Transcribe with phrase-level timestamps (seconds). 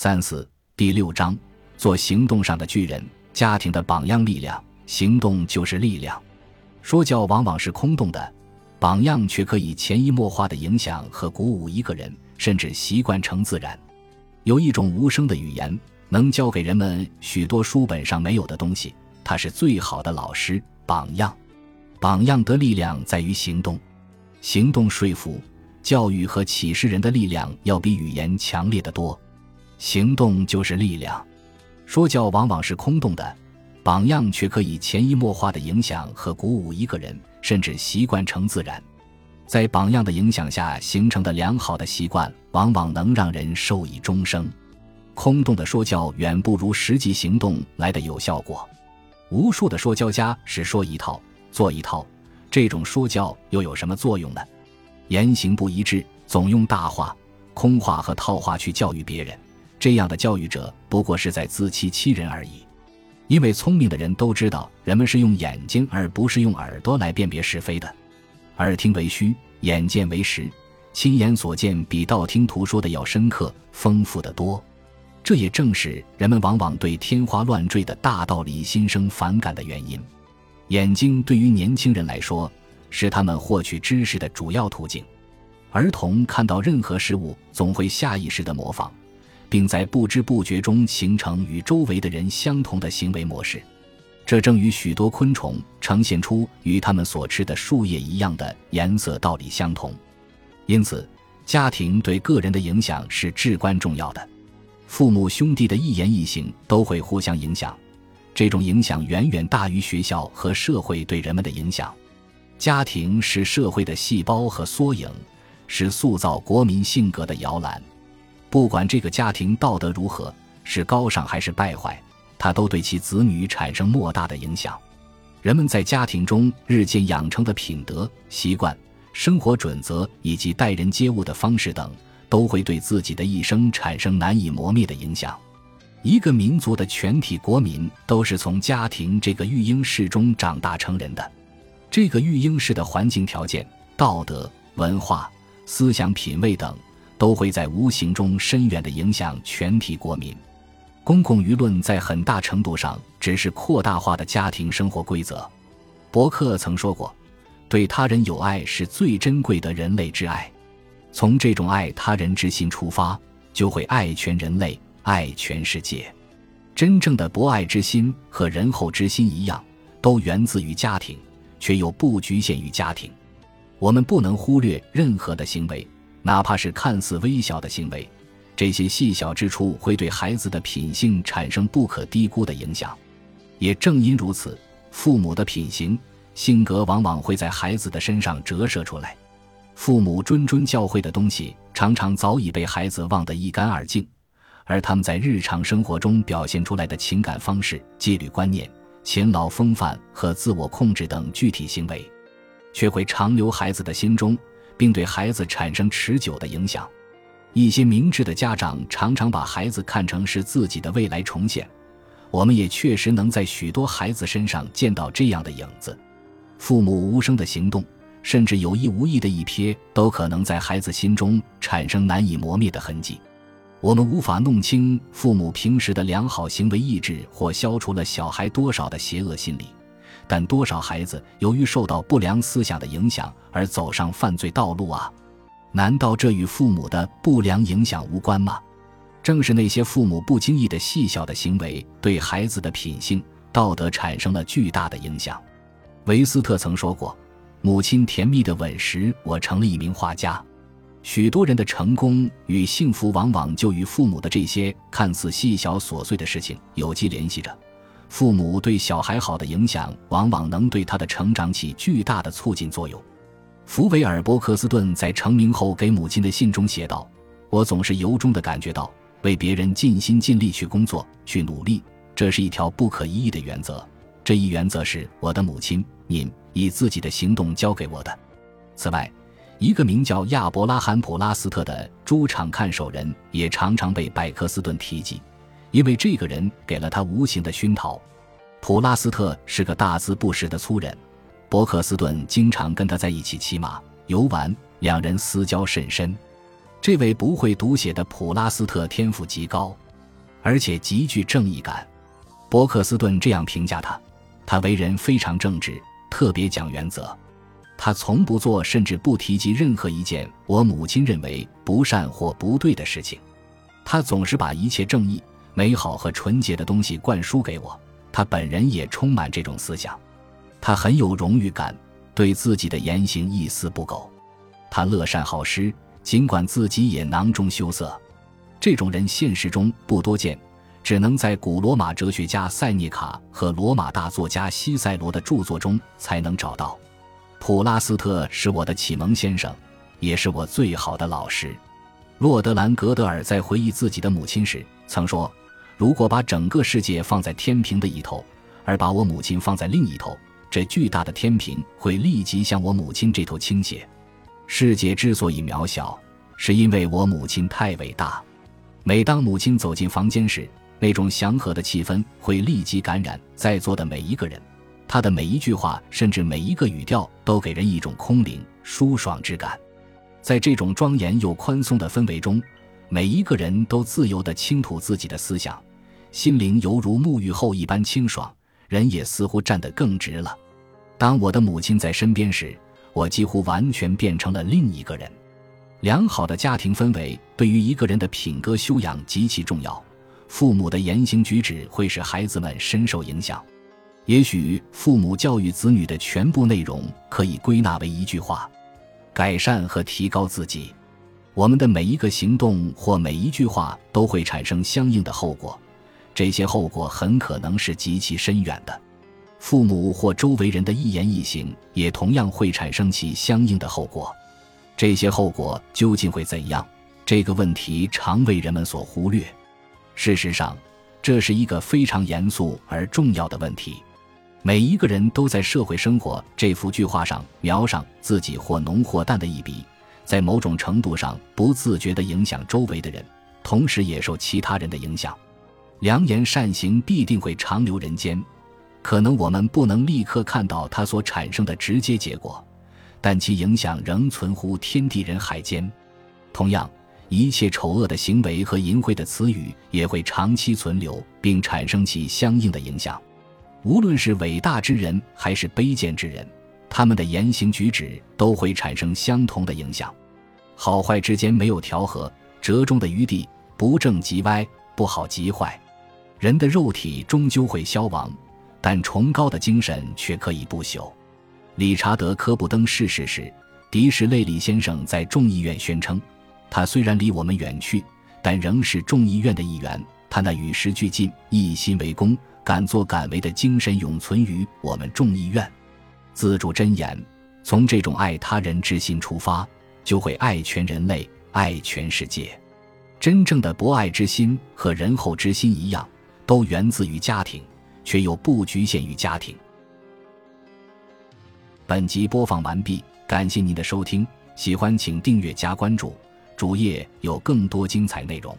[0.00, 1.36] 三四第六章，
[1.76, 6.22] 做行动上的巨人，家庭的榜样力量，行动就是力量。
[6.82, 8.32] 说教往往是空洞的，
[8.78, 13.76] 榜样却可以潜移默化的影响和鼓舞一个人，甚至习惯成自然。
[14.44, 15.76] 有一种无声的语言，
[16.08, 18.94] 能教给人们许多书本上没有的东西，
[19.24, 20.62] 它是最好的老师。
[20.86, 21.36] 榜样，
[21.98, 23.76] 榜样的力量在于行动，
[24.40, 25.40] 行动说服、
[25.82, 29.20] 教育和启示人的力量要比语言强烈的多。
[29.78, 31.24] 行动就是力量，
[31.86, 33.36] 说教往往是空洞的，
[33.82, 38.82] 榜样却可以潜移默化的影响和鼓舞一个人，甚至习惯成自然。
[39.46, 44.50] 在榜样的影响下形成的良好的习惯，往往能让人受益终生。
[45.14, 48.68] 空洞的说教远不如实际行动来的有效果。
[49.30, 52.04] 无数的说教家是说一套做一套，
[52.50, 54.40] 这种说教又有什么作用呢？
[55.08, 57.16] 言行不一致，总用大话、
[57.54, 59.38] 空话和套话去教育别人。
[59.78, 62.66] 这样的教育者不过是在自欺欺人而已，
[63.28, 67.94] 因为聪明的人都知道，人们是用眼睛而不是用耳朵来辨别是非的。
[68.56, 70.50] 耳听为虚，眼见为实，
[70.92, 74.62] 亲眼所见比道听途说的要深刻、丰富的多。
[75.22, 80.00] 这也正是人们往往对天花乱坠的大道理心生反感的原因。
[80.68, 82.50] 眼睛对于年轻人来说，
[82.90, 85.04] 是他们获取知识的主要途径。
[85.70, 88.92] 儿童看到任何事物，总会下意识的模仿。
[89.48, 93.62] 并在不知不觉中形成与周围的人相同的行为模式，
[94.26, 99.92] 这正与许多昆虫呈现出与它们所吃的树叶一样的颜色道理相同。
[100.66, 101.08] 因此，
[101.46, 104.28] 家庭对个人的影响是至关重要的。
[104.86, 107.76] 父母兄弟的一言一行都会互相影响，
[108.34, 111.94] 这种影响远远大于学校和社会对人们的影响。
[112.58, 115.08] 家庭是社会的细胞和缩影，
[115.66, 117.82] 是塑造国民性格的摇篮。
[118.50, 120.32] 不管这个家庭道德如何，
[120.64, 122.00] 是高尚还是败坏，
[122.38, 124.78] 他都对其子女产生莫大的影响。
[125.42, 128.76] 人们在家庭中日渐养成的品德、习惯、
[129.12, 131.90] 生活准则以及待人接物的方式等，
[132.28, 135.38] 都会对自己的一生产生难以磨灭的影响。
[136.02, 141.32] 一个民族的全体国民都是从家庭这个育婴室中长大成人的。
[141.90, 143.66] 这个育婴室的环境条件、
[143.96, 145.30] 道德、文化、
[145.66, 146.76] 思想品味等。
[147.18, 150.34] 都会在无形中深远地影响全体国民。
[151.04, 155.46] 公共舆论在很大程度上只是扩大化的家庭生活规则。
[156.10, 157.14] 伯克曾说过
[157.68, 160.50] ：“对他人有爱是最珍贵的人类之爱。
[161.10, 163.18] 从这种爱他人之心出发，
[163.52, 166.14] 就会爱全人类，爱全世界。
[166.74, 169.62] 真正的博爱之心和仁厚之心一样，
[170.00, 171.18] 都源自于家庭，
[171.58, 173.10] 却又不局限于家庭。
[173.78, 175.86] 我们不能忽略任何的行为。”
[176.28, 178.06] 哪怕是看似微小的行为，
[178.54, 182.94] 这些细小之处会对孩子的品性产生不可低估的影响。
[183.58, 184.58] 也正因如此，
[184.90, 185.98] 父母的品行、
[186.34, 189.16] 性格往往会在孩子的身上折射出来。
[189.74, 194.06] 父母谆谆教诲的东西，常常早已被孩子忘得一干二净，
[194.66, 198.70] 而他们在日常生活中表现出来的情感方式、纪律观念、
[199.02, 202.06] 勤劳风范和自我控制等具体行为，
[202.74, 204.36] 却会长留孩子的心中。
[204.78, 206.88] 并对孩子产生持久的影响。
[207.52, 211.68] 一些明智的家长常常把孩子看成是自己的未来重现。
[212.30, 215.98] 我们也确实能在许多孩子身上见到这样的影子。
[216.58, 217.84] 父母无声的行动，
[218.22, 223.18] 甚至有意无意的一瞥，都可能在孩子心中产生难以磨灭的痕迹。
[223.80, 229.66] 我们无法弄清父母平时的良好行为意志，或消除了小孩多少的邪恶心理。
[230.28, 235.10] 但多少孩子由于受到不良思想的影响而走上犯罪道路啊？
[235.72, 238.60] 难道这与父母的不良影响无关吗？
[239.22, 243.22] 正是那些父母不经意的细小的行为，对孩子的品性、
[243.52, 245.40] 道德产生了巨大的影响。
[246.06, 247.16] 维斯特曾说过
[247.60, 250.42] ：“母亲甜蜜的吻时，我成了一名画家。”
[251.02, 257.56] 许多人的成功与幸福，往往就与父母的这些看似细小琐碎的事情有机联系着。
[258.08, 263.00] 父母对小孩好的影响，往往能对他的成长起巨大的促进作用。
[263.66, 267.06] 福维尔·伯克斯顿在成名后给母亲的信中写道
[267.50, 268.90] ：“我总是由衷地感觉到，
[269.22, 271.82] 为别人尽心尽力去工作、去努力，
[272.14, 273.86] 这是一条不可一议的原则。
[274.24, 278.18] 这一原则是我的母亲您以自己的行动教给我的。
[278.74, 279.10] 此外，
[279.58, 285.20] 一个名叫亚伯拉罕·普拉斯特的猪场看守人也常常被百克斯顿提及。”
[285.70, 288.00] 因为这个人给了他无形的熏陶，
[288.60, 290.96] 普拉斯特是个大字不识的粗人，
[291.48, 296.16] 伯克斯顿经常跟他在一起骑马游玩，两人私交甚深。
[296.80, 299.76] 这位不会读写的普拉斯特天赋极高，
[300.42, 301.86] 而且极具正义感。
[302.48, 304.00] 伯克斯顿这样评价他：
[304.46, 305.80] 他为人非常正直，
[306.10, 307.14] 特别讲原则。
[307.76, 313.20] 他从不做，甚至不提及任何一件我母亲认为不善或不对的事情。
[313.84, 315.22] 他总是把一切正义、
[315.58, 317.76] 美好和纯洁的东西灌输给我。
[318.12, 319.98] 他本人也充满这种思想。
[320.60, 321.76] 他很有荣誉感，
[322.14, 324.08] 对自己的言行一丝不苟。
[324.70, 327.92] 他乐善好施，尽管自己也囊中羞涩。
[328.60, 330.38] 这种人现实中不多见，
[330.80, 336.78] 只能在古罗马哲学家塞涅卡和罗马大作家西塞罗的著作中才能找到。
[337.40, 339.52] 普拉斯特是我的启蒙先生，
[339.98, 341.52] 也是我最好的老师。
[342.18, 345.30] 洛德兰·格德尔在回忆自己的母亲时曾说
[345.78, 348.24] ：“如果把整个世界放在天平的一头，
[348.64, 350.18] 而把我母亲放在另一头，
[350.50, 353.88] 这巨大的天平会立即向我母亲这头倾斜。
[354.48, 355.96] 世界之所以渺小，
[356.36, 358.20] 是因为我母亲太伟大。”
[358.82, 360.48] 每当母亲走进房间时，
[360.80, 364.40] 那种祥和的气氛会立即感染在座的每一个人。
[364.88, 369.56] 他的每一句话，甚至每一个语调，都给人一种空灵、舒爽之感。
[370.22, 372.42] 在这种庄严又宽松的氛围中，
[372.88, 375.62] 每一个人都自由地倾吐自己的思想，
[376.10, 378.32] 心灵犹如沐浴后一般清爽，
[378.68, 380.36] 人也似乎站得更直了。
[380.96, 382.56] 当我的母亲在身边时，
[382.92, 385.10] 我几乎完全变成了另一个人。
[385.80, 389.80] 良好的家庭氛围对于一个人的品格修养极其重要。
[390.26, 393.42] 父母的言行举止会使孩子们深受影响。
[394.06, 398.50] 也许父母教育子女的全部内容可以归纳为一句话：
[399.14, 400.74] 改善和提高自己。
[401.32, 405.58] 我们的每一个行动或每一句话都会产生相应的后果，
[406.18, 408.80] 这些后果很可能是极其深远的。
[409.38, 414.12] 父母或周围人的一言一行也同样会产生其相应的后果。
[414.76, 416.66] 这些后果究竟会怎样？
[417.06, 419.22] 这个问题常为人们所忽略。
[419.94, 420.58] 事实上，
[421.00, 423.76] 这是一个非常严肃而重要的问题。
[424.42, 429.64] 每一个人都在社会生活这幅巨画上描上自己或浓或淡的一笔，
[430.04, 433.06] 在某种程度上不自觉地影响周围的人，
[433.44, 435.16] 同时也受其他人的影响。
[435.80, 438.20] 良言善行必定会长留人间，
[438.82, 442.44] 可能我们不能立刻看到它所产生的直接结果，
[443.00, 445.70] 但其影响仍存乎天地人海间。
[446.32, 446.68] 同样，
[447.08, 453.00] 一切丑恶的行为和淫秽的词语也会长期存留，并产生其相应的影响。
[453.62, 456.26] 无论是伟大之人还是卑贱之人，
[456.68, 459.94] 他们的言行举止都会产生相同的影响。
[460.56, 464.46] 好坏之间没有调和、折中的余地，不正即歪，
[464.76, 465.58] 不好即坏。
[466.18, 468.12] 人的肉体终究会消亡，
[468.60, 470.92] 但崇高的精神却可以不朽。
[471.56, 473.32] 理查德·科布登逝世时，
[473.70, 476.00] 迪什内里先生在众议院宣称
[476.50, 477.84] ：“他虽然离我们远去，
[478.22, 479.82] 但仍是众议院的一员。
[480.10, 485.46] 他那与时俱进、一心为公。”敢作敢为的精神永存于我们众议院。
[486.14, 486.98] 自主箴言：
[487.42, 489.46] 从这种爱他人之心出发，
[489.84, 492.40] 就会爱全人类，爱全世界。
[492.98, 495.86] 真正的博爱之心和仁厚之心一样，
[496.28, 497.42] 都源自于家庭，
[497.82, 499.34] 却又不局限于家庭。
[501.66, 505.96] 本集播放完毕，感谢您的收听，喜欢请订阅加关注，
[506.36, 508.36] 主页有更多精彩内容。